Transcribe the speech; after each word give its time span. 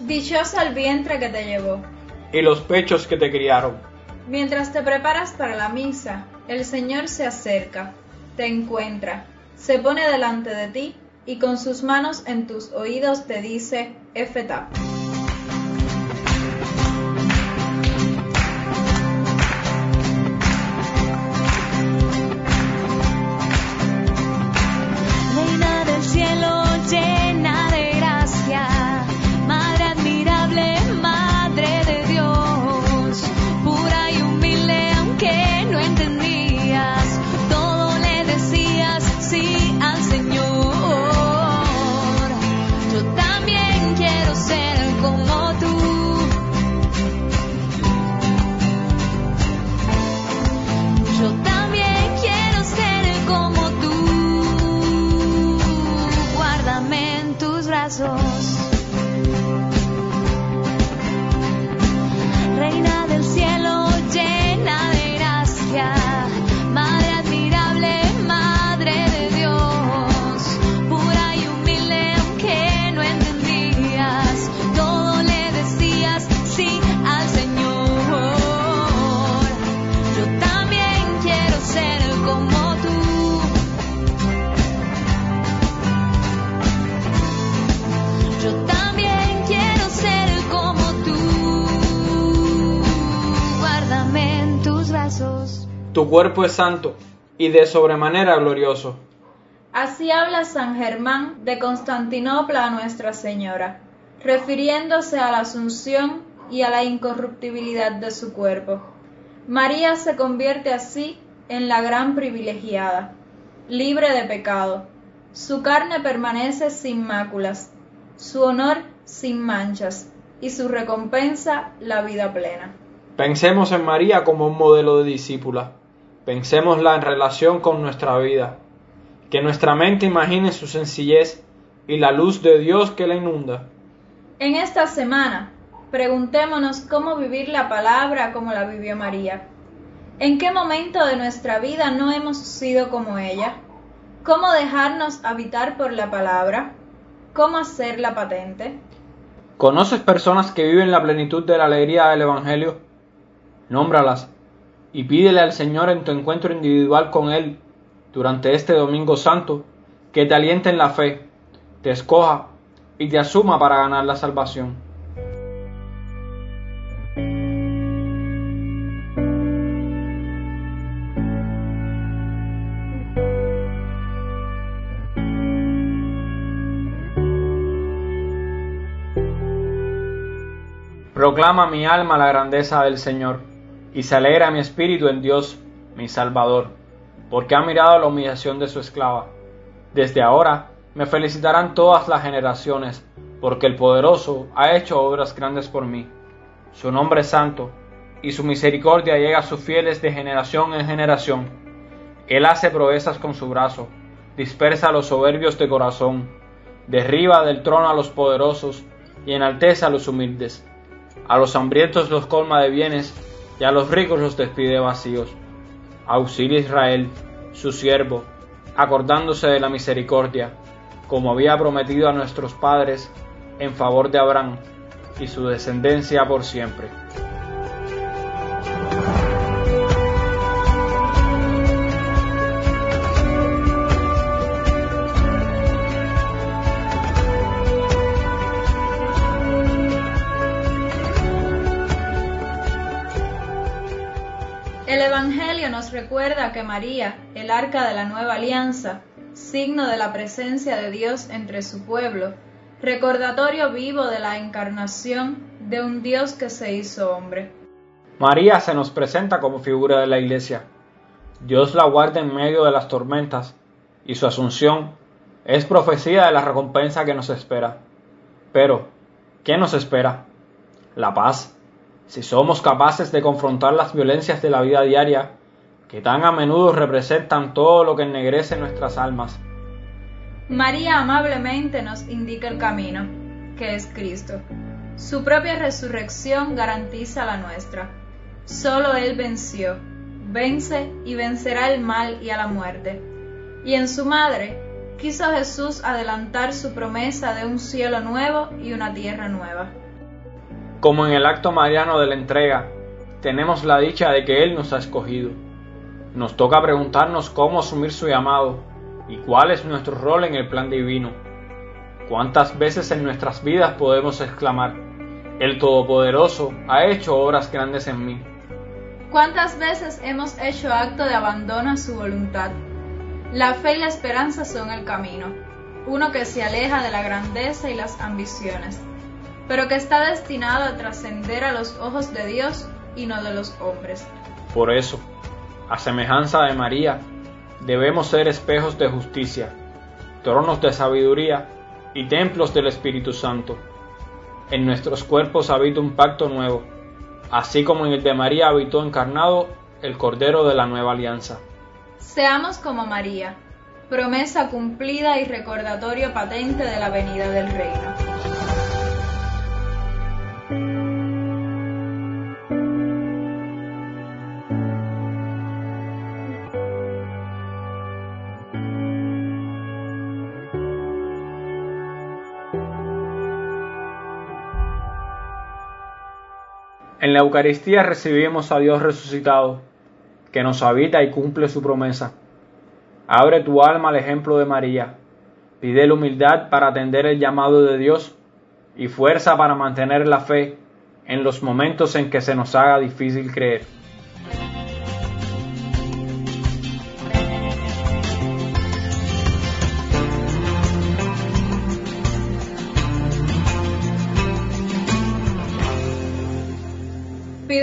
Dichoso 0.00 0.60
el 0.60 0.74
vientre 0.74 1.18
que 1.18 1.28
te 1.28 1.44
llevó. 1.44 1.82
y 2.32 2.42
los 2.42 2.60
pechos 2.60 3.06
que 3.06 3.16
te 3.16 3.30
criaron. 3.30 3.76
Mientras 4.28 4.72
te 4.72 4.82
preparas 4.82 5.32
para 5.32 5.54
la 5.54 5.68
misa, 5.68 6.26
el 6.48 6.64
Señor 6.64 7.08
se 7.08 7.26
acerca, 7.26 7.92
te 8.36 8.46
encuentra, 8.46 9.26
se 9.56 9.78
pone 9.78 10.08
delante 10.08 10.50
de 10.54 10.68
ti 10.68 10.96
y 11.26 11.38
con 11.38 11.58
sus 11.58 11.82
manos 11.82 12.24
en 12.26 12.46
tus 12.46 12.72
oídos 12.72 13.26
te 13.26 13.40
dice, 13.40 13.92
Efeta. 14.14 14.68
Tus 57.96 58.33
cuerpo 96.14 96.44
es 96.44 96.52
santo 96.52 96.94
y 97.38 97.48
de 97.48 97.66
sobremanera 97.66 98.36
glorioso. 98.36 98.94
Así 99.72 100.12
habla 100.12 100.44
San 100.44 100.76
Germán 100.76 101.44
de 101.44 101.58
Constantinopla 101.58 102.66
a 102.66 102.70
Nuestra 102.70 103.12
Señora, 103.12 103.80
refiriéndose 104.22 105.18
a 105.18 105.32
la 105.32 105.40
asunción 105.40 106.22
y 106.52 106.62
a 106.62 106.70
la 106.70 106.84
incorruptibilidad 106.84 107.90
de 107.90 108.12
su 108.12 108.32
cuerpo. 108.32 108.80
María 109.48 109.96
se 109.96 110.14
convierte 110.14 110.72
así 110.72 111.18
en 111.48 111.66
la 111.66 111.82
gran 111.82 112.14
privilegiada, 112.14 113.14
libre 113.68 114.12
de 114.12 114.22
pecado. 114.28 114.86
Su 115.32 115.64
carne 115.64 115.98
permanece 115.98 116.70
sin 116.70 117.04
máculas, 117.04 117.72
su 118.18 118.44
honor 118.44 118.76
sin 119.04 119.40
manchas 119.40 120.12
y 120.40 120.50
su 120.50 120.68
recompensa 120.68 121.72
la 121.80 122.02
vida 122.02 122.32
plena. 122.32 122.72
Pensemos 123.16 123.72
en 123.72 123.84
María 123.84 124.22
como 124.22 124.46
un 124.46 124.56
modelo 124.56 124.98
de 124.98 125.10
discípula. 125.10 125.72
Pensémosla 126.24 126.94
en 126.94 127.02
relación 127.02 127.60
con 127.60 127.82
nuestra 127.82 128.18
vida. 128.18 128.56
Que 129.30 129.42
nuestra 129.42 129.74
mente 129.74 130.06
imagine 130.06 130.52
su 130.52 130.66
sencillez 130.66 131.44
y 131.86 131.98
la 131.98 132.12
luz 132.12 132.40
de 132.42 132.58
Dios 132.58 132.92
que 132.92 133.06
la 133.06 133.14
inunda. 133.14 133.64
En 134.38 134.54
esta 134.54 134.86
semana, 134.86 135.52
preguntémonos 135.90 136.80
cómo 136.80 137.16
vivir 137.16 137.50
la 137.50 137.68
palabra 137.68 138.32
como 138.32 138.52
la 138.52 138.64
vivió 138.64 138.96
María. 138.96 139.48
¿En 140.18 140.38
qué 140.38 140.50
momento 140.50 141.04
de 141.04 141.16
nuestra 141.16 141.58
vida 141.58 141.90
no 141.90 142.10
hemos 142.10 142.38
sido 142.38 142.88
como 142.88 143.18
ella? 143.18 143.56
¿Cómo 144.22 144.50
dejarnos 144.52 145.22
habitar 145.24 145.76
por 145.76 145.92
la 145.92 146.10
palabra? 146.10 146.72
¿Cómo 147.34 147.58
hacerla 147.58 148.14
patente? 148.14 148.78
¿Conoces 149.58 150.00
personas 150.00 150.52
que 150.52 150.64
viven 150.64 150.90
la 150.90 151.02
plenitud 151.02 151.44
de 151.44 151.58
la 151.58 151.66
alegría 151.66 152.08
del 152.08 152.22
Evangelio? 152.22 152.78
Nómbralas 153.68 154.33
y 154.94 155.04
pídele 155.04 155.40
al 155.40 155.52
Señor 155.52 155.90
en 155.90 156.04
tu 156.04 156.12
encuentro 156.12 156.54
individual 156.54 157.10
con 157.10 157.30
Él 157.30 157.58
durante 158.12 158.54
este 158.54 158.74
Domingo 158.74 159.16
Santo 159.16 159.64
que 160.12 160.24
te 160.24 160.34
aliente 160.34 160.70
en 160.70 160.78
la 160.78 160.90
fe, 160.90 161.28
te 161.82 161.90
escoja 161.90 162.46
y 162.96 163.08
te 163.08 163.18
asuma 163.18 163.58
para 163.58 163.78
ganar 163.78 164.04
la 164.04 164.14
salvación. 164.14 164.76
Proclama 181.12 181.66
mi 181.66 181.84
alma 181.84 182.16
la 182.16 182.28
grandeza 182.28 182.84
del 182.84 182.98
Señor, 182.98 183.53
y 183.94 184.02
se 184.02 184.16
alegra 184.16 184.50
mi 184.50 184.58
espíritu 184.58 185.06
en 185.06 185.22
Dios, 185.22 185.56
mi 185.96 186.08
Salvador, 186.08 186.70
porque 187.30 187.54
ha 187.54 187.62
mirado 187.62 187.98
la 188.00 188.06
humillación 188.06 188.58
de 188.58 188.66
su 188.66 188.80
esclava. 188.80 189.28
Desde 189.94 190.20
ahora 190.20 190.72
me 190.94 191.06
felicitarán 191.06 191.74
todas 191.74 192.08
las 192.08 192.22
generaciones, 192.22 193.06
porque 193.40 193.66
el 193.66 193.76
poderoso 193.76 194.48
ha 194.56 194.76
hecho 194.76 195.00
obras 195.00 195.34
grandes 195.34 195.68
por 195.68 195.84
mí. 195.86 196.08
Su 196.72 196.90
nombre 196.90 197.20
es 197.20 197.28
santo, 197.28 197.70
y 198.20 198.32
su 198.32 198.42
misericordia 198.42 199.16
llega 199.16 199.38
a 199.38 199.42
sus 199.42 199.60
fieles 199.60 200.02
de 200.02 200.12
generación 200.12 200.74
en 200.74 200.86
generación. 200.86 201.48
Él 202.26 202.46
hace 202.46 202.70
proezas 202.70 203.18
con 203.18 203.34
su 203.34 203.48
brazo, 203.48 203.88
dispersa 204.36 204.88
a 204.88 204.92
los 204.92 205.06
soberbios 205.06 205.56
de 205.56 205.68
corazón, 205.68 206.28
derriba 206.88 207.44
del 207.44 207.62
trono 207.62 207.88
a 207.88 207.94
los 207.94 208.08
poderosos 208.08 208.82
y 209.24 209.32
enaltece 209.32 209.84
a 209.84 209.90
los 209.90 210.08
humildes. 210.08 210.66
A 211.28 211.38
los 211.38 211.54
hambrientos 211.54 212.10
los 212.10 212.26
colma 212.26 212.60
de 212.60 212.70
bienes 212.70 213.14
y 213.58 213.64
a 213.64 213.70
los 213.70 213.90
ricos 213.90 214.18
los 214.20 214.36
despide 214.36 214.78
vacíos. 214.78 215.28
Auxilia 216.06 216.60
Israel, 216.60 217.08
su 217.52 217.72
siervo, 217.72 218.24
acordándose 218.76 219.46
de 219.48 219.60
la 219.60 219.68
misericordia, 219.68 220.52
como 221.08 221.30
había 221.30 221.56
prometido 221.56 222.08
a 222.08 222.12
nuestros 222.12 222.52
padres 222.54 223.10
en 223.58 223.74
favor 223.74 224.10
de 224.10 224.18
Abraham 224.18 224.58
y 225.20 225.26
su 225.26 225.46
descendencia 225.46 226.26
por 226.26 226.44
siempre. 226.44 226.88
El 244.86 245.00
Evangelio 245.00 245.70
nos 245.70 245.92
recuerda 245.92 246.52
que 246.52 246.62
María, 246.62 247.16
el 247.34 247.50
arca 247.50 247.88
de 247.88 247.94
la 247.94 248.04
nueva 248.04 248.34
alianza, 248.34 249.00
signo 249.32 249.86
de 249.86 249.96
la 249.96 250.12
presencia 250.12 250.76
de 250.76 250.90
Dios 250.90 251.30
entre 251.30 251.62
su 251.62 251.86
pueblo, 251.86 252.34
recordatorio 252.82 253.72
vivo 253.72 254.04
de 254.04 254.18
la 254.18 254.36
encarnación 254.36 255.38
de 255.60 255.82
un 255.82 256.02
Dios 256.02 256.34
que 256.34 256.50
se 256.50 256.74
hizo 256.74 257.16
hombre. 257.16 257.50
María 258.18 258.60
se 258.60 258.74
nos 258.74 258.90
presenta 258.90 259.40
como 259.40 259.60
figura 259.60 260.00
de 260.00 260.06
la 260.06 260.18
Iglesia. 260.18 260.64
Dios 261.40 261.74
la 261.74 261.84
guarda 261.84 262.20
en 262.20 262.34
medio 262.34 262.62
de 262.64 262.70
las 262.70 262.86
tormentas 262.86 263.54
y 264.04 264.16
su 264.16 264.26
asunción 264.26 264.90
es 265.46 265.64
profecía 265.64 266.26
de 266.26 266.32
la 266.32 266.42
recompensa 266.42 267.06
que 267.06 267.14
nos 267.14 267.30
espera. 267.30 267.78
Pero, 268.52 268.88
¿qué 269.44 269.56
nos 269.56 269.72
espera? 269.72 270.26
La 270.94 271.14
paz. 271.14 271.53
Si 272.06 272.22
somos 272.22 272.60
capaces 272.60 273.10
de 273.12 273.22
confrontar 273.22 273.72
las 273.72 273.94
violencias 273.94 274.42
de 274.42 274.50
la 274.50 274.60
vida 274.60 274.82
diaria, 274.82 275.32
que 275.88 276.00
tan 276.00 276.24
a 276.24 276.32
menudo 276.32 276.72
representan 276.72 277.54
todo 277.54 277.84
lo 277.84 277.96
que 277.96 278.02
ennegrece 278.02 278.56
nuestras 278.56 278.98
almas. 278.98 279.38
María 280.48 280.98
amablemente 280.98 281.82
nos 281.82 282.02
indica 282.02 282.48
el 282.48 282.58
camino, 282.58 283.06
que 283.56 283.74
es 283.74 283.86
Cristo. 283.86 284.40
Su 284.96 285.24
propia 285.24 285.58
resurrección 285.58 286.54
garantiza 286.54 287.24
la 287.24 287.38
nuestra. 287.38 287.90
Solo 288.44 288.94
Él 288.94 289.16
venció, 289.16 289.76
vence 290.28 290.92
y 291.04 291.14
vencerá 291.14 291.72
el 291.72 291.80
mal 291.80 292.22
y 292.22 292.30
a 292.30 292.36
la 292.36 292.46
muerte. 292.46 293.00
Y 293.64 293.74
en 293.74 293.88
su 293.88 294.04
madre 294.04 294.58
quiso 294.98 295.24
Jesús 295.32 295.82
adelantar 295.82 296.52
su 296.52 296.74
promesa 296.74 297.34
de 297.34 297.46
un 297.46 297.58
cielo 297.58 298.00
nuevo 298.00 298.50
y 298.62 298.72
una 298.72 298.92
tierra 298.92 299.28
nueva. 299.28 299.70
Como 300.84 301.06
en 301.06 301.14
el 301.14 301.24
acto 301.24 301.50
mariano 301.50 301.98
de 301.98 302.06
la 302.08 302.14
entrega, 302.14 302.66
tenemos 303.22 303.64
la 303.64 303.78
dicha 303.78 304.10
de 304.10 304.26
que 304.26 304.44
Él 304.44 304.54
nos 304.54 304.74
ha 304.74 304.76
escogido. 304.76 305.30
Nos 306.14 306.36
toca 306.36 306.60
preguntarnos 306.60 307.30
cómo 307.30 307.60
asumir 307.60 307.90
su 307.90 308.06
llamado 308.06 308.58
y 309.08 309.16
cuál 309.16 309.50
es 309.50 309.64
nuestro 309.64 309.94
rol 309.94 310.24
en 310.24 310.34
el 310.34 310.46
plan 310.46 310.68
divino. 310.68 311.10
¿Cuántas 312.10 312.58
veces 312.58 312.90
en 312.90 313.02
nuestras 313.02 313.42
vidas 313.42 313.76
podemos 313.78 314.20
exclamar, 314.20 314.74
el 315.40 315.58
Todopoderoso 315.58 316.52
ha 316.68 316.84
hecho 316.84 317.16
obras 317.16 317.50
grandes 317.50 317.86
en 317.86 318.04
mí? 318.04 318.22
¿Cuántas 319.10 319.58
veces 319.58 320.02
hemos 320.04 320.38
hecho 320.38 320.70
acto 320.70 321.06
de 321.06 321.14
abandono 321.14 321.70
a 321.70 321.76
su 321.78 321.94
voluntad? 321.94 322.50
La 323.32 323.54
fe 323.54 323.76
y 323.76 323.78
la 323.78 323.86
esperanza 323.86 324.44
son 324.44 324.70
el 324.70 324.84
camino, 324.84 325.28
uno 325.86 326.12
que 326.12 326.26
se 326.26 326.42
aleja 326.42 326.82
de 326.82 326.90
la 326.90 327.02
grandeza 327.02 327.70
y 327.70 327.74
las 327.74 327.98
ambiciones, 328.02 328.78
pero 329.48 329.68
que 329.68 329.76
está 329.76 330.10
destinado 330.10 330.64
a 330.64 330.76
trascender 330.76 331.44
a 331.44 331.52
los 331.52 331.78
ojos 331.78 332.12
de 332.12 332.26
Dios 332.26 332.68
y 332.96 333.06
no 333.06 333.22
de 333.22 333.34
los 333.34 333.54
hombres. 333.60 334.06
Por 334.52 334.72
eso, 334.72 334.98
a 335.68 335.78
semejanza 335.78 336.42
de 336.42 336.54
María, 336.54 337.00
debemos 337.60 338.08
ser 338.08 338.28
espejos 338.28 338.78
de 338.78 338.88
justicia, 338.88 339.52
tronos 340.22 340.60
de 340.60 340.72
sabiduría 340.72 341.48
y 341.94 342.06
templos 342.08 342.52
del 342.54 342.66
Espíritu 342.66 343.12
Santo. 343.12 343.58
En 344.50 344.66
nuestros 344.66 345.04
cuerpos 345.04 345.50
habita 345.50 345.80
un 345.80 345.92
pacto 345.92 346.28
nuevo, 346.28 346.62
así 347.30 347.64
como 347.64 347.86
en 347.86 347.92
el 347.92 348.02
de 348.02 348.14
María 348.14 348.48
habitó 348.48 348.84
encarnado 348.84 349.48
el 349.82 349.96
Cordero 349.96 350.44
de 350.44 350.54
la 350.54 350.66
nueva 350.66 350.92
alianza. 350.92 351.38
Seamos 351.98 352.58
como 352.58 352.86
María, 352.86 353.36
promesa 353.88 354.50
cumplida 354.50 355.18
y 355.18 355.24
recordatorio 355.24 356.12
patente 356.12 356.64
de 356.64 356.78
la 356.78 356.90
venida 356.90 357.28
del 357.30 357.50
reino. 357.50 358.33
En 377.04 377.12
la 377.12 377.18
Eucaristía 377.18 377.82
recibimos 377.82 378.50
a 378.50 378.58
Dios 378.60 378.80
resucitado, 378.80 379.60
que 380.32 380.42
nos 380.42 380.62
habita 380.62 381.02
y 381.02 381.10
cumple 381.10 381.48
su 381.48 381.60
promesa. 381.60 382.14
Abre 383.06 383.42
tu 383.42 383.62
alma 383.62 383.90
al 383.90 383.96
ejemplo 383.96 384.38
de 384.38 384.46
María, 384.46 384.94
pide 385.60 385.86
la 385.86 385.92
humildad 385.92 386.48
para 386.48 386.68
atender 386.68 387.04
el 387.04 387.20
llamado 387.20 387.62
de 387.62 387.76
Dios 387.76 388.16
y 388.74 388.88
fuerza 388.88 389.36
para 389.36 389.54
mantener 389.54 390.08
la 390.08 390.20
fe 390.20 390.56
en 391.04 391.22
los 391.24 391.42
momentos 391.42 391.94
en 391.94 392.08
que 392.08 392.22
se 392.22 392.34
nos 392.34 392.54
haga 392.54 392.78
difícil 392.78 393.30
creer. 393.30 393.64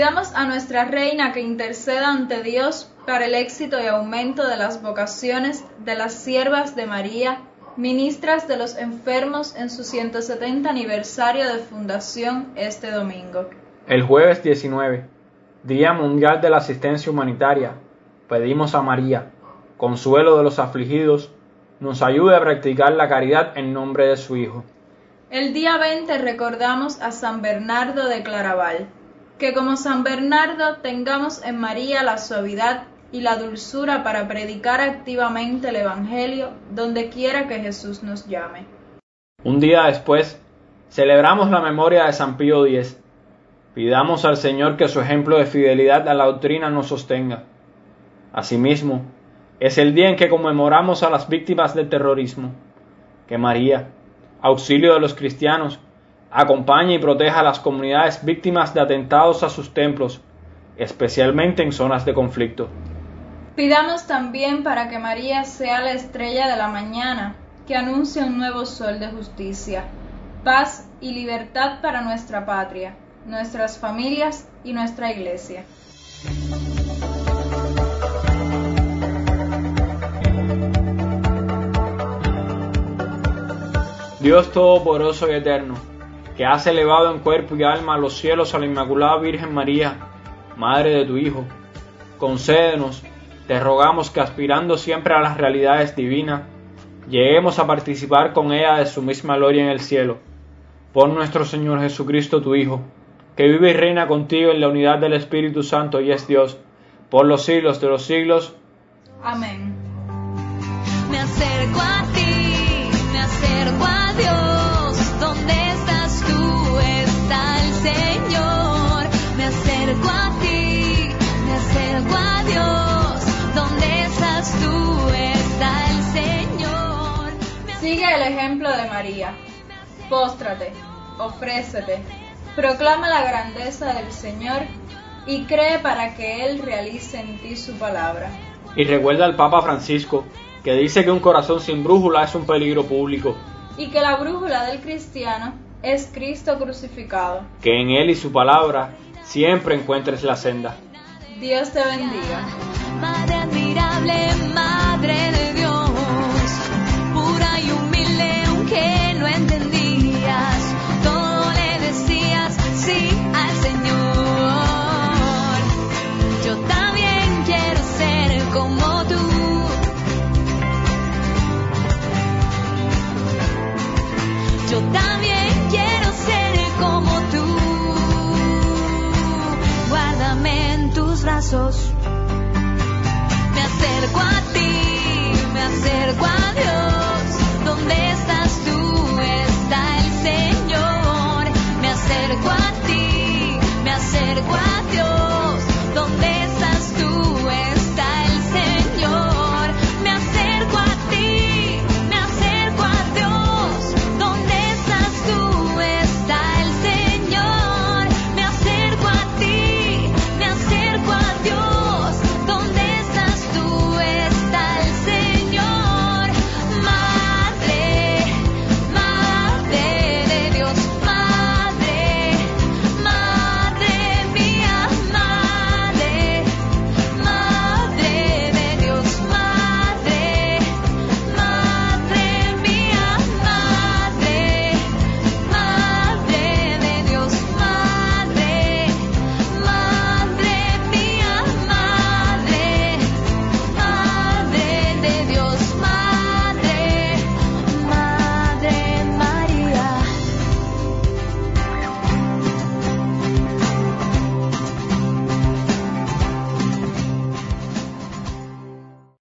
Pidamos 0.02 0.34
a 0.34 0.46
nuestra 0.46 0.84
Reina 0.84 1.32
que 1.32 1.38
interceda 1.38 2.08
ante 2.08 2.42
Dios 2.42 2.92
para 3.06 3.26
el 3.26 3.36
éxito 3.36 3.80
y 3.80 3.86
aumento 3.86 4.48
de 4.48 4.56
las 4.56 4.82
vocaciones 4.82 5.64
de 5.84 5.94
las 5.94 6.12
siervas 6.12 6.74
de 6.74 6.86
María, 6.86 7.38
ministras 7.76 8.48
de 8.48 8.56
los 8.56 8.76
enfermos 8.76 9.54
en 9.54 9.70
su 9.70 9.84
170 9.84 10.68
aniversario 10.68 11.46
de 11.46 11.60
fundación 11.60 12.50
este 12.56 12.90
domingo. 12.90 13.48
El 13.86 14.02
jueves 14.02 14.42
19, 14.42 15.04
Día 15.62 15.92
Mundial 15.92 16.40
de 16.40 16.50
la 16.50 16.56
Asistencia 16.56 17.12
Humanitaria, 17.12 17.74
pedimos 18.28 18.74
a 18.74 18.82
María, 18.82 19.30
consuelo 19.76 20.36
de 20.36 20.42
los 20.42 20.58
afligidos, 20.58 21.30
nos 21.78 22.02
ayude 22.02 22.34
a 22.34 22.40
practicar 22.40 22.92
la 22.94 23.08
caridad 23.08 23.56
en 23.56 23.72
nombre 23.72 24.08
de 24.08 24.16
su 24.16 24.34
Hijo. 24.36 24.64
El 25.30 25.52
día 25.54 25.78
20 25.78 26.18
recordamos 26.18 27.00
a 27.00 27.12
San 27.12 27.40
Bernardo 27.40 28.08
de 28.08 28.24
Claraval. 28.24 28.88
Que 29.42 29.54
como 29.54 29.76
San 29.76 30.04
Bernardo 30.04 30.76
tengamos 30.82 31.44
en 31.44 31.58
María 31.58 32.04
la 32.04 32.18
suavidad 32.18 32.84
y 33.10 33.22
la 33.22 33.34
dulzura 33.34 34.04
para 34.04 34.28
predicar 34.28 34.80
activamente 34.80 35.70
el 35.70 35.74
Evangelio 35.74 36.50
donde 36.72 37.08
quiera 37.08 37.48
que 37.48 37.58
Jesús 37.58 38.04
nos 38.04 38.28
llame. 38.28 38.66
Un 39.42 39.58
día 39.58 39.86
después, 39.86 40.40
celebramos 40.90 41.50
la 41.50 41.60
memoria 41.60 42.04
de 42.04 42.12
San 42.12 42.36
Pío 42.36 42.66
X. 42.66 43.02
Pidamos 43.74 44.24
al 44.24 44.36
Señor 44.36 44.76
que 44.76 44.86
su 44.86 45.00
ejemplo 45.00 45.38
de 45.38 45.46
fidelidad 45.46 46.08
a 46.08 46.14
la 46.14 46.26
doctrina 46.26 46.70
nos 46.70 46.86
sostenga. 46.86 47.42
Asimismo, 48.32 49.02
es 49.58 49.76
el 49.76 49.92
día 49.92 50.08
en 50.08 50.14
que 50.14 50.28
conmemoramos 50.28 51.02
a 51.02 51.10
las 51.10 51.28
víctimas 51.28 51.74
del 51.74 51.88
terrorismo. 51.88 52.52
Que 53.26 53.38
María, 53.38 53.88
auxilio 54.40 54.94
de 54.94 55.00
los 55.00 55.14
cristianos, 55.14 55.80
acompañe 56.32 56.94
y 56.94 56.98
proteja 56.98 57.40
a 57.40 57.42
las 57.44 57.60
comunidades 57.60 58.24
víctimas 58.24 58.72
de 58.72 58.80
atentados 58.80 59.42
a 59.42 59.50
sus 59.50 59.74
templos, 59.74 60.20
especialmente 60.76 61.62
en 61.62 61.72
zonas 61.72 62.04
de 62.04 62.14
conflicto. 62.14 62.68
Pidamos 63.54 64.06
también 64.06 64.62
para 64.62 64.88
que 64.88 64.98
María 64.98 65.44
sea 65.44 65.80
la 65.80 65.92
estrella 65.92 66.48
de 66.48 66.56
la 66.56 66.68
mañana, 66.68 67.36
que 67.66 67.76
anuncia 67.76 68.24
un 68.24 68.38
nuevo 68.38 68.64
sol 68.64 68.98
de 68.98 69.08
justicia, 69.08 69.84
paz 70.42 70.88
y 71.02 71.12
libertad 71.12 71.80
para 71.82 72.00
nuestra 72.00 72.46
patria, 72.46 72.96
nuestras 73.26 73.78
familias 73.78 74.48
y 74.64 74.72
nuestra 74.72 75.12
iglesia. 75.12 75.64
Dios 84.20 84.52
Todopoderoso 84.52 85.30
y 85.30 85.34
Eterno, 85.34 85.91
que 86.36 86.44
has 86.44 86.66
elevado 86.66 87.12
en 87.12 87.20
cuerpo 87.20 87.56
y 87.56 87.62
alma 87.62 87.94
a 87.94 87.98
los 87.98 88.14
cielos 88.14 88.54
a 88.54 88.58
la 88.58 88.66
Inmaculada 88.66 89.18
Virgen 89.18 89.52
María, 89.52 89.96
Madre 90.56 90.90
de 90.90 91.04
tu 91.04 91.16
Hijo, 91.16 91.44
concédenos, 92.18 93.02
te 93.46 93.58
rogamos 93.58 94.10
que 94.10 94.20
aspirando 94.20 94.78
siempre 94.78 95.14
a 95.14 95.20
las 95.20 95.36
realidades 95.36 95.96
divinas, 95.96 96.42
lleguemos 97.08 97.58
a 97.58 97.66
participar 97.66 98.32
con 98.32 98.52
ella 98.52 98.76
de 98.76 98.86
su 98.86 99.02
misma 99.02 99.36
gloria 99.36 99.64
en 99.64 99.70
el 99.70 99.80
cielo. 99.80 100.18
Por 100.92 101.08
nuestro 101.08 101.44
Señor 101.44 101.80
Jesucristo, 101.80 102.42
tu 102.42 102.54
Hijo, 102.54 102.80
que 103.36 103.44
vive 103.44 103.70
y 103.70 103.74
reina 103.74 104.06
contigo 104.06 104.50
en 104.50 104.60
la 104.60 104.68
unidad 104.68 104.98
del 104.98 105.14
Espíritu 105.14 105.62
Santo 105.62 106.00
y 106.00 106.12
es 106.12 106.26
Dios, 106.26 106.58
por 107.10 107.26
los 107.26 107.44
siglos 107.44 107.80
de 107.80 107.88
los 107.88 108.04
siglos. 108.04 108.54
Amén. 109.22 109.74
Me 111.10 111.18
acerco 111.18 111.80
a 111.80 112.04
ti, 112.14 112.90
me 113.12 113.18
acerco 113.18 113.84
a 113.84 114.12
Dios. 114.14 114.51
Sigue 127.92 128.10
el 128.10 128.22
ejemplo 128.22 128.70
de 128.74 128.88
María. 128.88 129.34
Póstrate, 130.08 130.72
ofrécete, 131.18 131.98
proclama 132.56 133.06
la 133.06 133.20
grandeza 133.22 133.92
del 133.92 134.10
Señor 134.10 134.62
y 135.26 135.44
cree 135.44 135.78
para 135.78 136.14
que 136.14 136.46
Él 136.46 136.60
realice 136.60 137.20
en 137.20 137.36
ti 137.40 137.54
su 137.54 137.74
palabra. 137.74 138.30
Y 138.76 138.84
recuerda 138.84 139.26
al 139.26 139.36
Papa 139.36 139.60
Francisco, 139.60 140.24
que 140.64 140.72
dice 140.72 141.04
que 141.04 141.10
un 141.10 141.20
corazón 141.20 141.60
sin 141.60 141.84
brújula 141.84 142.24
es 142.24 142.34
un 142.34 142.46
peligro 142.46 142.86
público, 142.86 143.36
Y 143.76 143.88
que 143.88 144.00
la 144.00 144.16
brújula 144.16 144.64
del 144.64 144.80
cristiano 144.80 145.52
es 145.82 146.08
Cristo 146.14 146.58
crucificado. 146.58 147.42
que 147.60 147.78
en 147.78 147.90
Él 147.90 148.08
y 148.08 148.14
su 148.14 148.32
palabra 148.32 148.94
siempre 149.22 149.74
encuentres 149.74 150.22
la 150.22 150.36
senda. 150.36 150.76
Dios 151.38 151.70
te 151.70 151.84
bendiga. 151.84 152.71
Yo 174.72 174.78
también 174.78 175.68
quiero 175.68 176.10
ser 176.12 176.54
como 176.80 177.12
tú. 177.30 177.44
Guárdame 179.90 180.72
en 180.72 180.90
tus 180.94 181.22
brazos. 181.24 181.90
Me 183.54 183.60
acerco 183.60 184.18
a 184.18 184.40
ti, 184.54 185.32
me 185.52 185.60
acerco 185.60 186.24
a 186.24 186.52
Dios. 186.54 187.66
¿Dónde 187.66 188.12
estás? 188.12 188.41